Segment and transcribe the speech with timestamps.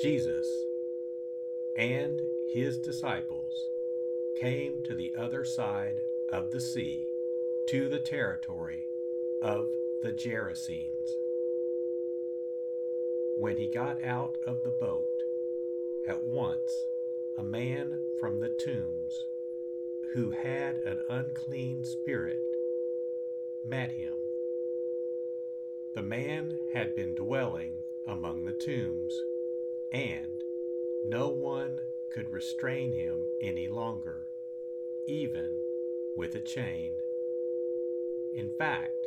[0.00, 0.46] Jesus
[1.76, 2.22] and
[2.54, 3.68] his disciples
[4.40, 6.00] came to the other side
[6.32, 7.06] of the sea,
[7.68, 8.86] to the territory
[9.42, 9.68] of
[10.02, 11.16] the Gerasenes.
[13.36, 15.04] When he got out of the boat,
[16.08, 16.86] at once
[17.36, 19.26] a man from the tombs
[20.14, 22.40] who had an unclean spirit
[23.68, 24.14] met him.
[25.94, 27.74] The man had been dwelling
[28.06, 29.12] among the tombs
[29.92, 30.42] and
[31.04, 31.80] no one
[32.10, 34.26] could restrain him any longer,
[35.06, 35.60] even
[36.16, 36.94] with a chain.
[38.34, 39.06] In fact,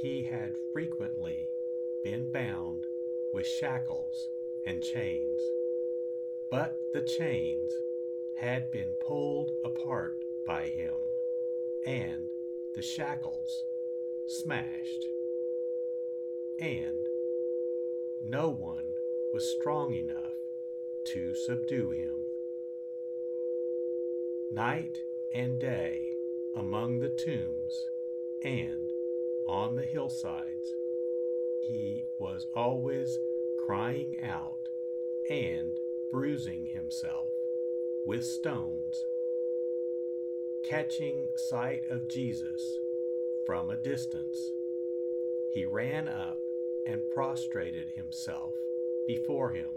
[0.00, 1.48] he had frequently
[2.04, 2.84] been bound
[3.32, 4.28] with shackles
[4.64, 5.40] and chains,
[6.50, 7.72] but the chains
[8.36, 10.94] had been pulled apart by him,
[11.84, 12.28] and
[12.74, 13.64] the shackles
[14.26, 15.06] smashed,
[16.60, 17.08] and
[18.22, 18.85] no one
[19.36, 20.32] was strong enough
[21.04, 22.24] to subdue him.
[24.50, 25.02] Night
[25.34, 26.14] and day
[26.56, 27.84] among the tombs
[28.42, 28.90] and
[29.46, 30.74] on the hillsides,
[31.60, 33.18] he was always
[33.66, 34.70] crying out
[35.28, 35.78] and
[36.10, 37.28] bruising himself
[38.06, 39.04] with stones.
[40.64, 42.78] Catching sight of Jesus
[43.44, 44.50] from a distance,
[45.52, 46.38] he ran up
[46.86, 48.54] and prostrated himself
[49.06, 49.68] before him,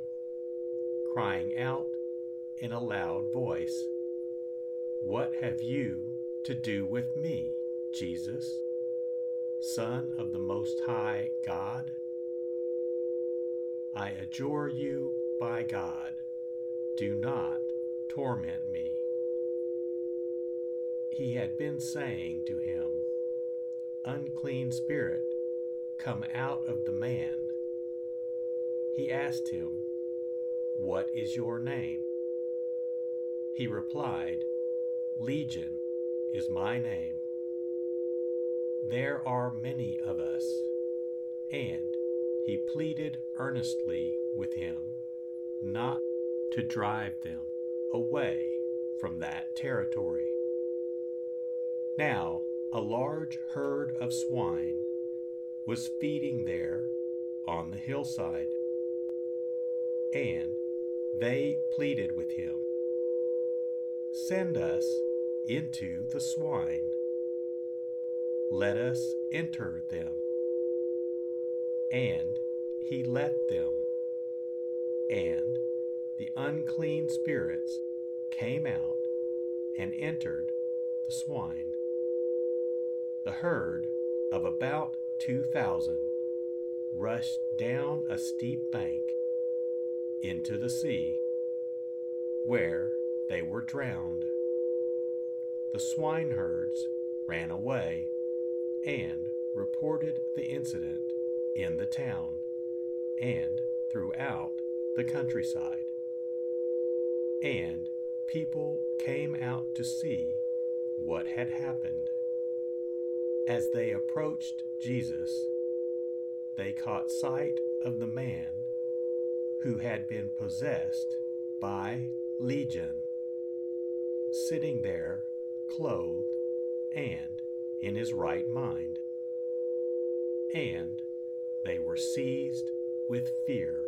[1.14, 1.88] crying out
[2.58, 3.86] in a loud voice,
[5.02, 6.14] What have you
[6.46, 7.52] to do with me,
[7.94, 8.60] Jesus,
[9.62, 11.92] Son of the Most High God?
[13.96, 16.14] I adjure you by God,
[16.98, 17.60] do not
[18.10, 18.92] torment me.
[21.12, 22.88] He had been saying to him,
[24.06, 25.26] Unclean spirit,
[25.98, 27.49] come out of the man
[28.96, 29.70] he asked him,
[30.76, 32.02] What is your name?
[33.56, 34.44] He replied,
[35.18, 35.78] Legion
[36.34, 37.16] is my name.
[38.90, 40.44] There are many of us.
[41.52, 41.96] And
[42.46, 44.78] he pleaded earnestly with him
[45.62, 46.00] not
[46.54, 47.42] to drive them
[47.94, 48.46] away
[49.00, 50.28] from that territory.
[51.98, 52.42] Now,
[52.72, 54.80] a large herd of swine
[55.66, 56.86] was feeding there
[57.48, 58.48] on the hillside,
[60.14, 60.56] and
[61.20, 62.56] they pleaded with him
[64.12, 64.84] Send us
[65.48, 66.92] into the swine,
[68.52, 70.10] let us enter them.
[71.92, 72.38] And
[72.80, 73.72] he let them,
[75.12, 75.58] and
[76.18, 77.80] the unclean spirits
[78.32, 78.98] came out
[79.78, 80.52] and entered
[81.06, 81.74] the swine.
[83.26, 83.88] The herd
[84.32, 86.00] of about two thousand
[86.94, 89.09] rushed down a steep bank
[90.22, 91.18] into the sea,
[92.46, 92.90] where
[93.30, 94.24] they were drowned.
[95.74, 96.86] The swineherds
[97.28, 98.08] ran away
[98.86, 101.12] and reported the incident
[101.56, 102.34] in the town
[103.22, 103.60] and
[103.92, 104.54] throughout
[104.96, 105.86] the countryside.
[107.44, 107.88] And
[108.28, 110.36] people came out to see
[110.98, 112.10] what had happened.
[113.48, 115.32] As they approached Jesus,
[116.58, 118.48] they caught sight of the man
[119.64, 121.18] who had been possessed
[121.60, 122.08] by
[122.40, 123.02] Legion,
[124.32, 125.24] sitting there
[125.70, 126.26] clothed
[126.96, 127.42] and
[127.82, 129.00] in his right mind.
[130.54, 131.02] And
[131.66, 132.70] they were seized
[133.10, 133.86] with fear.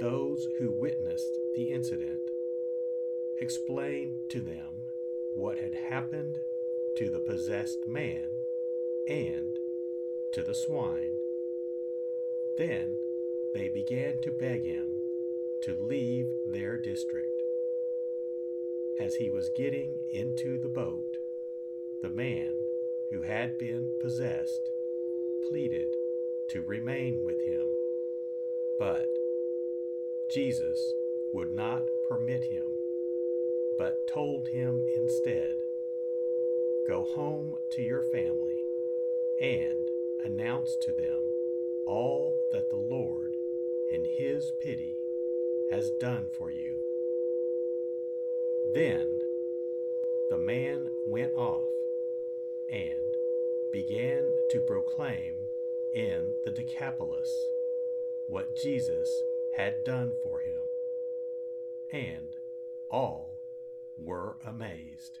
[0.00, 2.30] Those who witnessed the incident
[3.40, 4.82] explained to them
[5.34, 6.38] what had happened
[6.96, 8.28] to the possessed man
[9.08, 9.58] and
[10.32, 11.16] to the swine.
[12.56, 12.98] Then
[13.54, 14.88] they began to beg him
[15.62, 17.40] to leave their district.
[19.00, 21.16] As he was getting into the boat,
[22.02, 22.52] the man
[23.10, 24.70] who had been possessed
[25.48, 25.88] pleaded
[26.50, 27.66] to remain with him.
[28.78, 29.06] But
[30.28, 30.92] Jesus
[31.32, 32.66] would not permit him,
[33.78, 35.54] but told him instead,
[36.88, 38.58] Go home to your family
[39.40, 39.88] and
[40.24, 41.22] announce to them
[41.86, 43.33] all that the Lord,
[43.94, 44.96] in his pity,
[45.70, 46.74] has done for you.
[48.74, 49.06] Then
[50.30, 51.62] the man went off
[52.72, 53.14] and
[53.72, 55.34] began to proclaim
[55.94, 57.30] in the Decapolis
[58.26, 59.08] what Jesus
[59.56, 60.62] had done for him.
[61.92, 62.34] And
[62.90, 63.38] all
[64.02, 65.20] were amazed.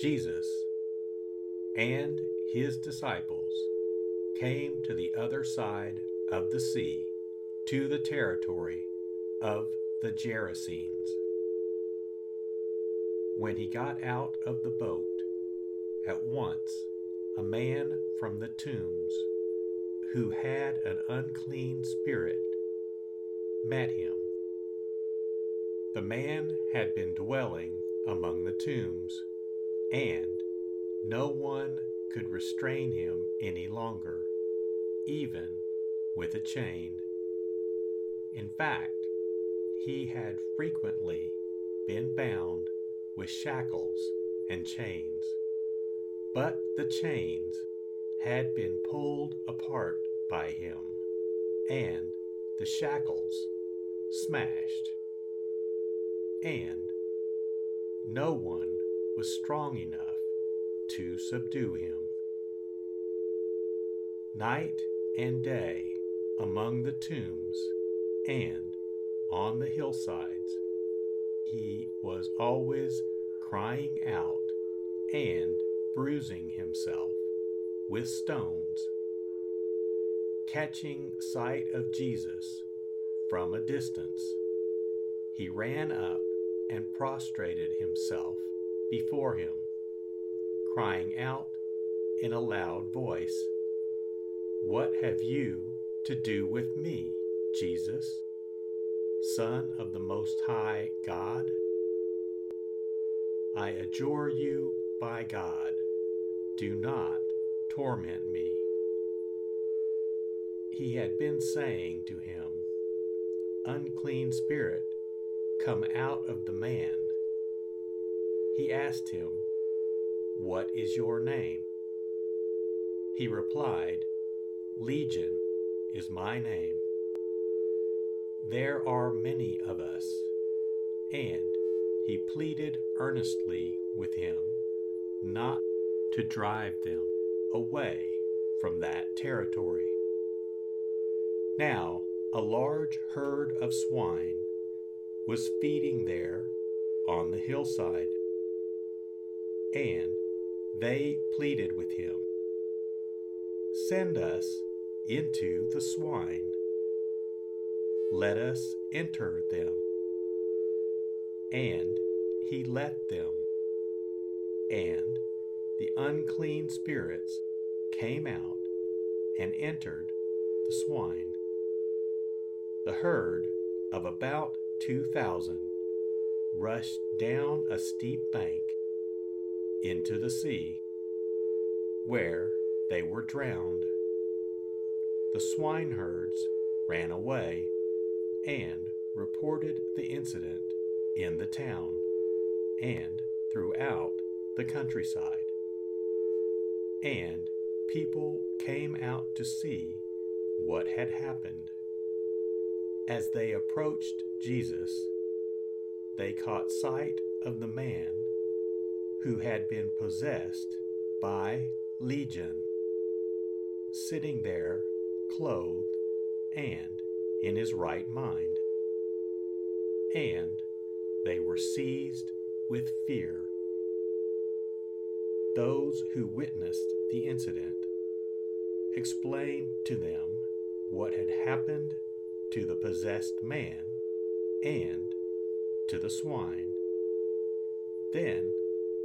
[0.00, 0.46] Jesus
[1.76, 2.20] and
[2.52, 3.50] his disciples
[4.38, 6.00] came to the other side
[6.30, 7.04] of the sea,
[7.66, 8.84] to the territory
[9.42, 9.66] of
[10.00, 11.10] the Gerasenes.
[13.38, 15.04] When he got out of the boat,
[16.06, 16.70] at once
[17.36, 19.12] a man from the tombs
[20.12, 22.38] who had an unclean spirit
[23.66, 24.14] met him.
[25.94, 27.72] The man had been dwelling
[28.06, 29.12] among the tombs,
[29.92, 30.42] and
[31.04, 31.78] no one
[32.12, 34.24] could restrain him any longer,
[35.06, 35.48] even
[36.16, 36.92] with a chain.
[38.34, 39.06] In fact,
[39.84, 41.32] he had frequently
[41.86, 42.66] been bound
[43.16, 43.98] with shackles
[44.50, 45.24] and chains,
[46.34, 47.56] but the chains
[48.22, 50.78] had been pulled apart by him,
[51.70, 52.08] and
[52.58, 53.46] the shackles
[54.10, 54.90] smashed,
[56.42, 56.90] and
[58.06, 58.68] no one
[59.18, 60.14] was strong enough
[60.88, 61.98] to subdue him.
[64.36, 64.80] Night
[65.18, 65.92] and day
[66.38, 67.58] among the tombs
[68.28, 68.76] and
[69.32, 70.56] on the hillsides,
[71.50, 73.02] he was always
[73.42, 74.38] crying out
[75.12, 75.52] and
[75.96, 77.10] bruising himself
[77.90, 78.86] with stones.
[80.46, 82.62] Catching sight of Jesus
[83.28, 84.22] from a distance,
[85.34, 86.20] he ran up
[86.70, 88.36] and prostrated himself
[88.90, 89.52] before him,
[90.74, 91.48] crying out
[92.22, 93.36] in a loud voice,
[94.62, 95.62] What have you
[96.06, 97.12] to do with me,
[97.58, 98.22] Jesus,
[99.36, 101.50] Son of the Most High God?
[103.56, 105.72] I adjure you by God,
[106.56, 107.18] do not
[107.70, 108.52] torment me.
[110.70, 112.44] He had been saying to him,
[113.66, 114.84] Unclean spirit,
[115.64, 117.07] come out of the man.
[118.58, 119.28] He asked him,
[120.36, 121.60] What is your name?
[123.14, 124.04] He replied,
[124.76, 125.38] Legion
[125.94, 126.74] is my name.
[128.50, 130.12] There are many of us.
[131.12, 131.54] And
[132.08, 134.34] he pleaded earnestly with him
[135.22, 135.60] not
[136.14, 137.06] to drive them
[137.54, 138.10] away
[138.60, 139.86] from that territory.
[141.60, 142.02] Now,
[142.34, 144.40] a large herd of swine
[145.28, 146.46] was feeding there
[147.08, 148.08] on the hillside,
[149.78, 150.12] and
[150.80, 152.16] they pleaded with him
[153.86, 154.60] Send us
[155.06, 156.50] into the swine.
[158.10, 159.72] Let us enter them.
[161.52, 161.96] And
[162.48, 163.30] he let them.
[164.70, 165.18] And
[165.78, 167.38] the unclean spirits
[167.92, 168.58] came out
[169.38, 170.10] and entered
[170.66, 171.34] the swine.
[172.84, 173.46] The herd
[173.92, 175.60] of about two thousand
[176.56, 178.62] rushed down a steep bank
[179.82, 180.80] into the sea,
[182.04, 182.50] where
[182.90, 183.84] they were drowned.
[185.34, 186.46] The swineherds
[186.88, 187.66] ran away
[188.46, 190.62] and reported the incident
[191.16, 191.94] in the town
[192.80, 193.20] and
[193.52, 194.12] throughout
[194.56, 195.44] the countryside.
[197.02, 197.48] And
[197.92, 199.96] people came out to see
[200.64, 201.70] what had happened.
[203.08, 204.90] As they approached Jesus,
[206.16, 208.12] they caught sight of the man
[209.22, 210.76] who had been possessed
[211.20, 211.68] by
[212.00, 212.54] Legion,
[213.92, 214.80] sitting there
[215.36, 215.86] clothed
[216.56, 217.02] and
[217.42, 218.56] in his right mind.
[220.14, 220.62] And
[221.24, 222.30] they were seized
[222.70, 223.42] with fear.
[225.56, 227.84] Those who witnessed the incident
[228.96, 230.28] explained to them
[230.90, 231.94] what had happened
[232.52, 233.82] to the possessed man
[234.64, 235.12] and
[235.88, 236.72] to the swine.
[238.12, 238.50] Then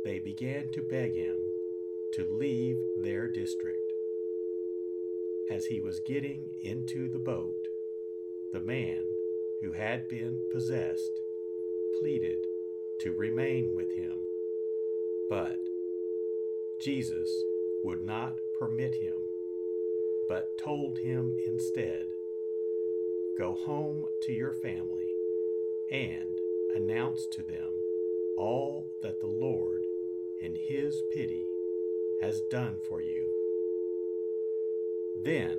[0.04, 1.38] they began to beg him
[2.14, 3.92] to leave their district.
[5.50, 7.68] As he was getting into the boat,
[8.52, 9.04] the man
[9.62, 11.20] who had been possessed
[12.00, 12.38] pleaded
[13.02, 14.14] to remain with him.
[15.30, 15.58] But
[16.82, 17.30] Jesus
[17.84, 19.16] would not permit him,
[20.28, 22.08] but told him instead,
[23.38, 25.08] Go home to your family
[25.92, 26.40] and
[26.76, 27.72] announce to them
[28.38, 29.84] all that the Lord,
[30.44, 31.46] in his pity,
[32.22, 33.32] has done for you.
[35.24, 35.58] Then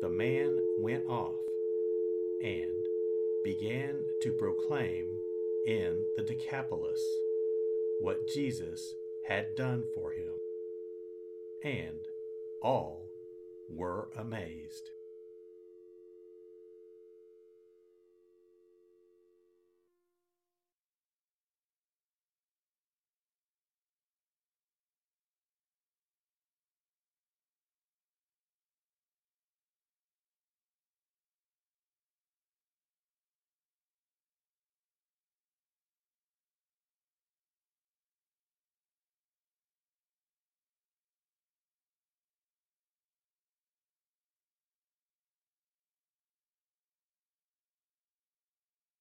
[0.00, 1.40] the man went off
[2.42, 2.84] and
[3.42, 5.06] began to proclaim
[5.66, 7.02] in the Decapolis
[8.00, 8.94] what Jesus
[9.26, 10.32] had done for him.
[11.62, 12.00] And
[12.60, 13.08] all
[13.74, 14.90] were amazed.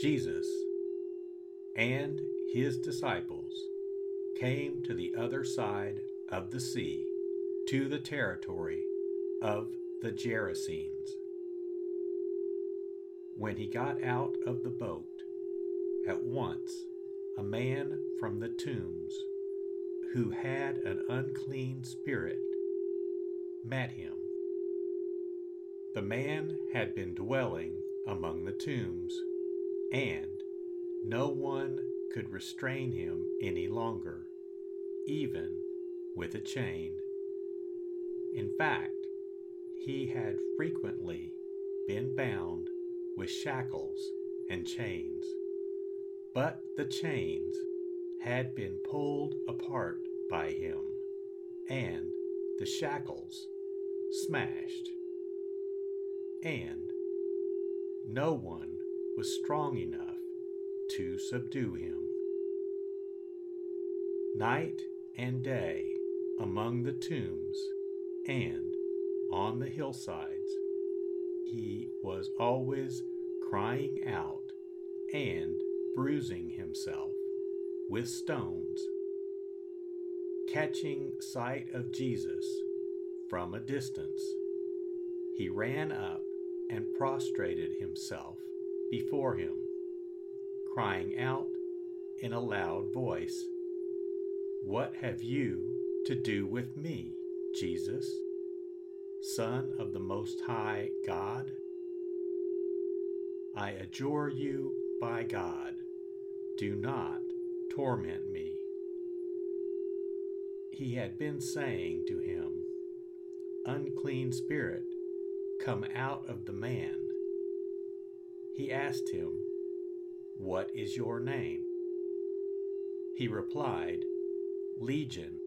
[0.00, 0.46] Jesus
[1.76, 2.22] and
[2.54, 3.52] his disciples
[4.38, 7.04] came to the other side of the sea
[7.68, 8.82] to the territory
[9.42, 9.68] of
[10.00, 11.10] the Gerasenes.
[13.36, 15.04] When he got out of the boat,
[16.08, 16.72] at once
[17.36, 19.14] a man from the tombs
[20.14, 22.40] who had an unclean spirit
[23.66, 24.14] met him.
[25.94, 27.74] The man had been dwelling
[28.06, 29.12] among the tombs,
[29.92, 30.40] and
[31.04, 31.78] no one
[32.12, 34.26] could restrain him any longer,
[35.06, 35.56] even
[36.14, 36.94] with a chain.
[38.34, 38.94] In fact,
[39.84, 41.32] he had frequently
[41.88, 42.68] been bound
[43.16, 43.98] with shackles
[44.48, 45.24] and chains,
[46.34, 47.56] but the chains
[48.22, 49.98] had been pulled apart
[50.30, 50.80] by him,
[51.68, 52.10] and
[52.58, 53.46] the shackles
[54.26, 54.88] smashed,
[56.44, 56.92] and
[58.06, 58.79] no one
[59.20, 60.16] was strong enough
[60.96, 62.08] to subdue him.
[64.34, 64.80] Night
[65.18, 65.84] and day
[66.40, 67.58] among the tombs
[68.26, 68.72] and
[69.30, 70.50] on the hillsides,
[71.52, 73.02] he was always
[73.50, 74.52] crying out
[75.12, 75.60] and
[75.94, 77.10] bruising himself
[77.90, 78.80] with stones.
[80.50, 82.46] Catching sight of Jesus
[83.28, 84.22] from a distance,
[85.36, 86.22] he ran up
[86.70, 88.38] and prostrated himself
[88.90, 89.54] before him,
[90.74, 91.46] crying out
[92.22, 93.44] in a loud voice,
[94.64, 95.76] What have you
[96.06, 97.12] to do with me?
[97.58, 98.10] Jesus,
[99.36, 101.50] Son of the Most High God?
[103.56, 105.74] I adjure you by God,
[106.58, 107.20] do not
[107.74, 108.54] torment me.
[110.72, 112.64] He had been saying to him,
[113.66, 114.84] Unclean spirit,
[115.64, 117.09] come out of the man.
[118.60, 119.32] He asked him,
[120.36, 121.64] What is your name?
[123.16, 124.04] He replied,
[124.78, 125.38] Legion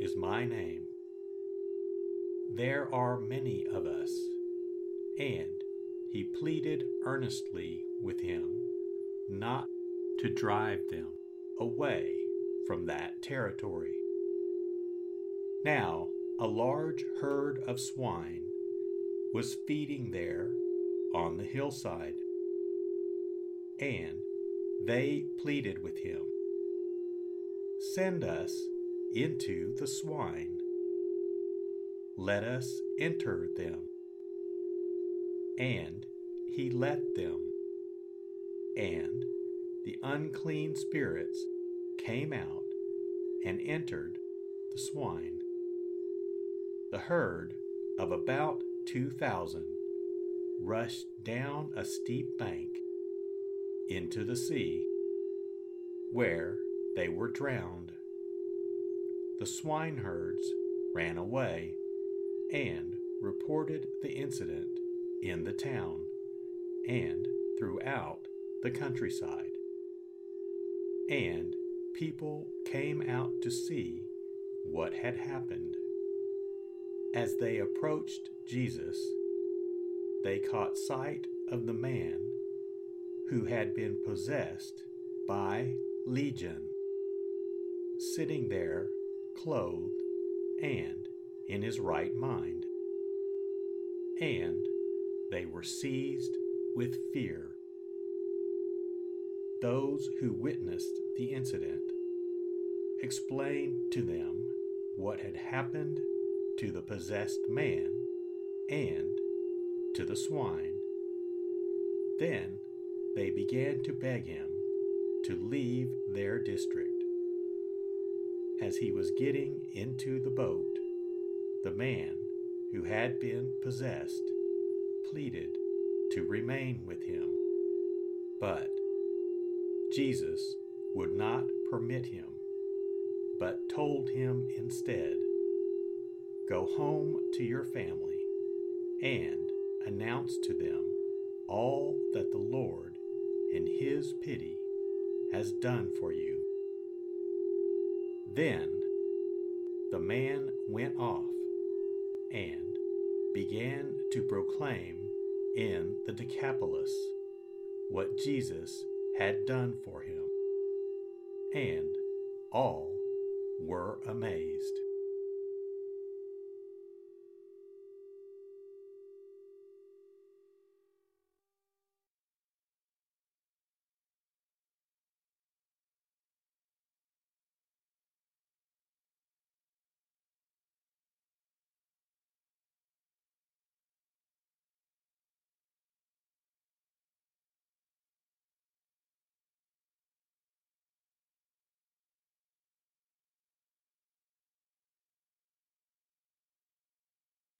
[0.00, 0.82] is my name
[2.56, 4.10] there are many of us.
[5.18, 5.62] And
[6.10, 8.62] he pleaded earnestly with him
[9.30, 9.66] not
[10.20, 11.08] to drive them
[11.60, 12.16] away
[12.66, 13.94] from that territory.
[15.64, 16.08] Now,
[16.40, 18.46] a large herd of swine
[19.32, 20.50] was feeding there
[21.14, 22.14] on the hillside,
[23.80, 24.20] and
[24.86, 26.22] they pleaded with him
[27.94, 28.52] Send us
[29.14, 30.58] into the swine
[32.18, 33.78] let us enter them.
[35.58, 36.06] And
[36.48, 37.52] he let them.
[38.74, 39.24] And
[39.84, 41.38] the unclean spirits
[41.98, 42.64] came out
[43.44, 44.16] and entered
[44.72, 45.40] the swine.
[46.90, 47.52] The herd
[47.98, 49.66] of about two thousand
[50.58, 52.70] rushed down a steep bank
[53.88, 54.84] into the sea,
[56.12, 56.56] where
[56.96, 57.92] they were drowned.
[59.38, 60.50] The swineherds
[60.94, 61.74] ran away
[62.52, 64.78] and reported the incident
[65.22, 66.00] in the town
[66.88, 67.26] and
[67.58, 68.28] throughout
[68.62, 69.52] the countryside.
[71.10, 71.54] And
[71.94, 74.02] people came out to see
[74.64, 75.76] what had happened.
[77.14, 78.98] As they approached Jesus,
[80.24, 82.30] they caught sight of the man
[83.30, 84.82] who had been possessed
[85.26, 85.74] by
[86.06, 86.68] Legion,
[88.14, 88.86] sitting there
[89.36, 90.00] clothed
[90.62, 91.08] and
[91.48, 92.64] in his right mind.
[94.20, 94.64] And
[95.30, 96.36] they were seized
[96.76, 97.50] with fear.
[99.60, 101.82] Those who witnessed the incident
[103.02, 104.48] explained to them
[104.96, 105.98] what had happened
[106.58, 107.90] to the possessed man
[108.70, 109.18] and
[109.94, 110.78] to the swine.
[112.18, 112.58] Then
[113.16, 114.46] they began to beg him
[115.24, 117.02] to leave their district.
[118.60, 120.78] As he was getting into the boat,
[121.64, 122.14] the man
[122.72, 124.22] who had been possessed,
[125.10, 125.48] pleaded
[126.12, 127.28] to remain with him.
[128.38, 128.68] But
[129.94, 130.54] Jesus
[130.94, 132.26] would not permit him,
[133.40, 135.14] but told him instead,
[136.50, 138.20] Go home to your family
[139.02, 139.50] and
[139.86, 140.84] announce to them
[141.48, 142.95] all that the Lord,
[143.56, 144.54] in his pity,
[145.32, 146.38] has done for you.
[148.34, 148.68] Then
[149.90, 151.24] the man went off
[152.32, 152.76] and
[153.32, 154.96] began to proclaim
[155.56, 156.92] in the Decapolis
[157.90, 158.84] what Jesus
[159.18, 160.22] had done for him.
[161.54, 161.88] And
[162.52, 162.92] all
[163.58, 164.85] were amazed.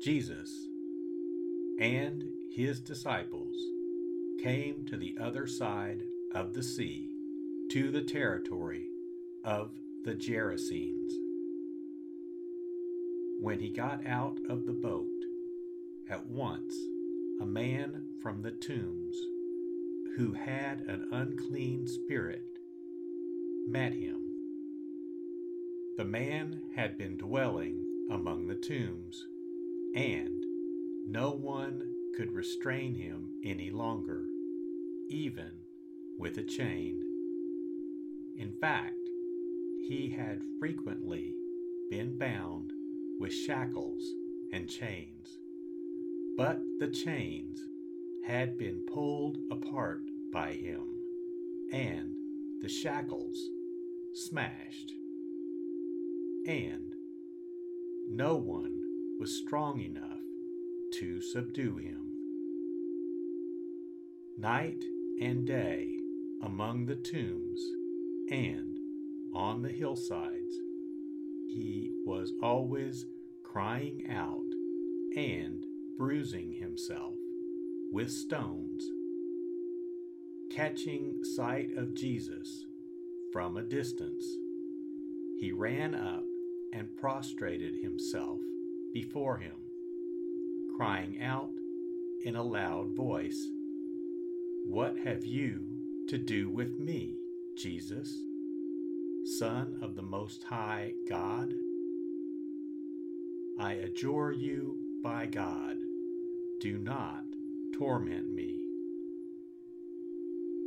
[0.00, 0.66] Jesus
[1.78, 3.54] and his disciples
[4.42, 7.10] came to the other side of the sea,
[7.70, 8.86] to the territory
[9.44, 9.72] of
[10.04, 11.12] the Gerasenes.
[13.40, 15.06] When he got out of the boat,
[16.08, 16.74] at once
[17.42, 19.18] a man from the tombs
[20.16, 22.46] who had an unclean spirit
[23.68, 24.22] met him.
[25.98, 29.26] The man had been dwelling among the tombs
[29.94, 30.44] and
[31.06, 31.82] no one
[32.16, 34.24] could restrain him any longer,
[35.08, 35.50] even
[36.18, 37.02] with a chain.
[38.36, 38.94] In fact,
[39.88, 41.34] he had frequently
[41.90, 42.70] been bound
[43.18, 44.02] with shackles
[44.52, 45.38] and chains,
[46.36, 47.60] but the chains
[48.26, 50.84] had been pulled apart by him,
[51.72, 52.14] and
[52.62, 53.36] the shackles
[54.14, 54.92] smashed,
[56.46, 56.94] and
[58.08, 58.79] no one
[59.20, 60.22] was strong enough
[60.94, 62.00] to subdue him.
[64.38, 64.82] Night
[65.20, 65.94] and day
[66.42, 67.60] among the tombs
[68.30, 68.78] and
[69.34, 70.54] on the hillsides,
[71.48, 73.04] he was always
[73.44, 74.40] crying out
[75.14, 75.66] and
[75.98, 77.12] bruising himself
[77.92, 78.82] with stones.
[80.50, 82.64] Catching sight of Jesus
[83.34, 84.24] from a distance,
[85.38, 86.24] he ran up
[86.72, 88.38] and prostrated himself
[88.92, 89.56] before him,
[90.76, 91.50] crying out
[92.24, 93.48] in a loud voice,
[94.66, 95.66] What have you
[96.08, 97.16] to do with me,
[97.56, 98.18] Jesus,
[99.38, 101.52] Son of the Most High God?
[103.58, 105.76] I adjure you by God,
[106.60, 107.24] do not
[107.76, 108.58] torment me.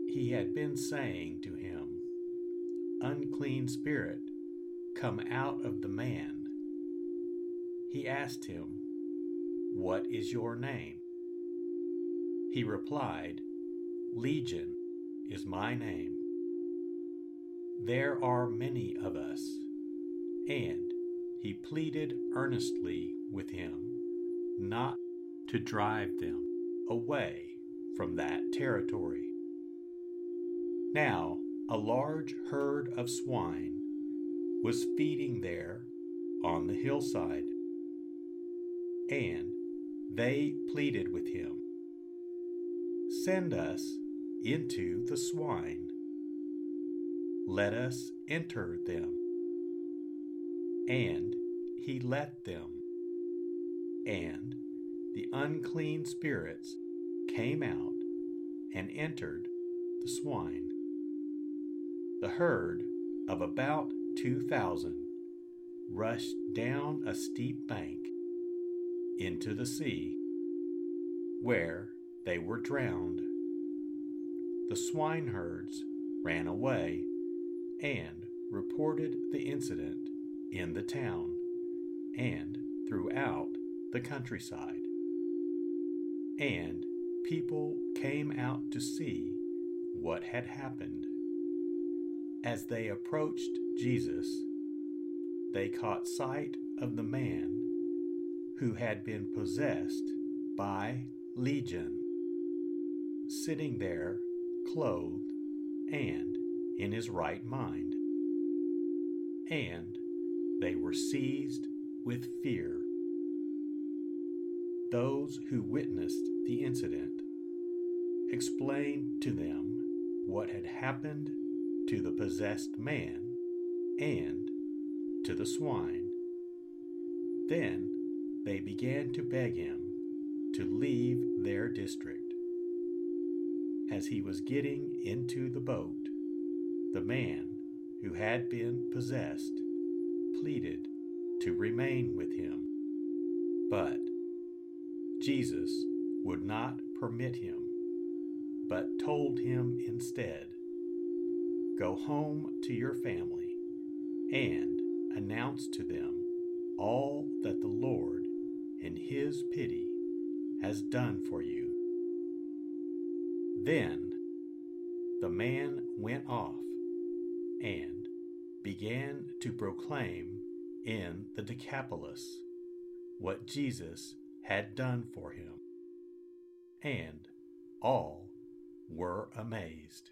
[0.09, 1.99] He had been saying to him,
[3.01, 4.21] Unclean spirit,
[4.95, 6.42] come out of the man
[7.93, 8.79] he asked him,
[9.75, 10.95] What is your name?
[12.51, 13.39] He replied,
[14.15, 14.73] Legion
[15.29, 16.17] is my name.
[17.85, 19.39] There are many of us.
[20.49, 20.91] And
[21.39, 23.91] he pleaded earnestly with him
[24.59, 24.97] not
[25.49, 26.43] to drive them
[26.89, 27.57] away
[27.95, 29.27] from that territory.
[30.93, 31.37] Now,
[31.69, 33.79] a large herd of swine
[34.63, 35.83] was feeding there
[36.43, 37.43] on the hillside
[39.13, 39.51] and
[40.11, 41.59] they pleaded with him,
[43.23, 43.83] Send us
[44.43, 45.87] into the swine,
[47.47, 49.15] Let us enter them.
[50.89, 51.35] And
[51.79, 52.71] he let them.
[54.07, 54.55] And
[55.13, 56.75] the unclean spirits
[57.35, 57.93] came out
[58.73, 59.47] and entered
[60.01, 60.69] the swine.
[62.21, 62.81] The herd
[63.29, 65.05] of about two thousand
[65.91, 67.99] rushed down a steep bank
[69.19, 70.17] into the sea,
[71.41, 71.89] where
[72.25, 73.19] they were drowned.
[74.69, 75.83] The swineherds
[76.23, 77.03] ran away
[77.81, 80.09] and reported the incident
[80.51, 81.35] in the town
[82.17, 83.49] and throughout
[83.91, 84.81] the countryside.
[86.39, 86.85] And
[87.25, 89.33] people came out to see
[89.93, 91.05] what had happened.
[92.43, 94.27] As they approached Jesus,
[95.53, 97.62] they caught sight of the man
[98.59, 100.11] who had been possessed
[100.57, 101.99] by Legion,
[103.27, 104.19] sitting there
[104.73, 105.31] clothed
[105.91, 106.37] and
[106.77, 107.93] in his right mind.
[109.49, 109.97] And
[110.61, 111.67] they were seized
[112.05, 112.81] with fear.
[114.91, 117.21] Those who witnessed the incident
[118.31, 119.79] explained to them
[120.25, 121.29] what had happened
[121.89, 123.21] to the possessed man
[123.99, 124.49] and
[125.25, 126.09] to the swine.
[127.49, 127.92] Then
[128.45, 129.79] they began to beg him
[130.55, 132.33] to leave their district.
[133.91, 136.09] As he was getting into the boat,
[136.93, 137.47] the man
[138.01, 139.53] who had been possessed
[140.39, 140.87] pleaded
[141.41, 142.67] to remain with him.
[143.69, 143.99] But
[145.21, 145.71] Jesus
[146.23, 147.63] would not permit him,
[148.67, 150.47] but told him instead,
[151.79, 153.55] Go home to your family
[154.31, 154.79] and
[155.15, 156.23] announce to them
[156.77, 158.25] all that the Lord,
[158.83, 159.87] in his pity,
[160.61, 161.73] has done for you.
[163.63, 164.11] Then
[165.21, 166.55] the man went off
[167.61, 168.07] and
[168.63, 170.37] began to proclaim
[170.85, 172.37] in the Decapolis
[173.19, 175.53] what Jesus had done for him.
[176.81, 177.27] And
[177.81, 178.27] all
[178.89, 180.11] were amazed.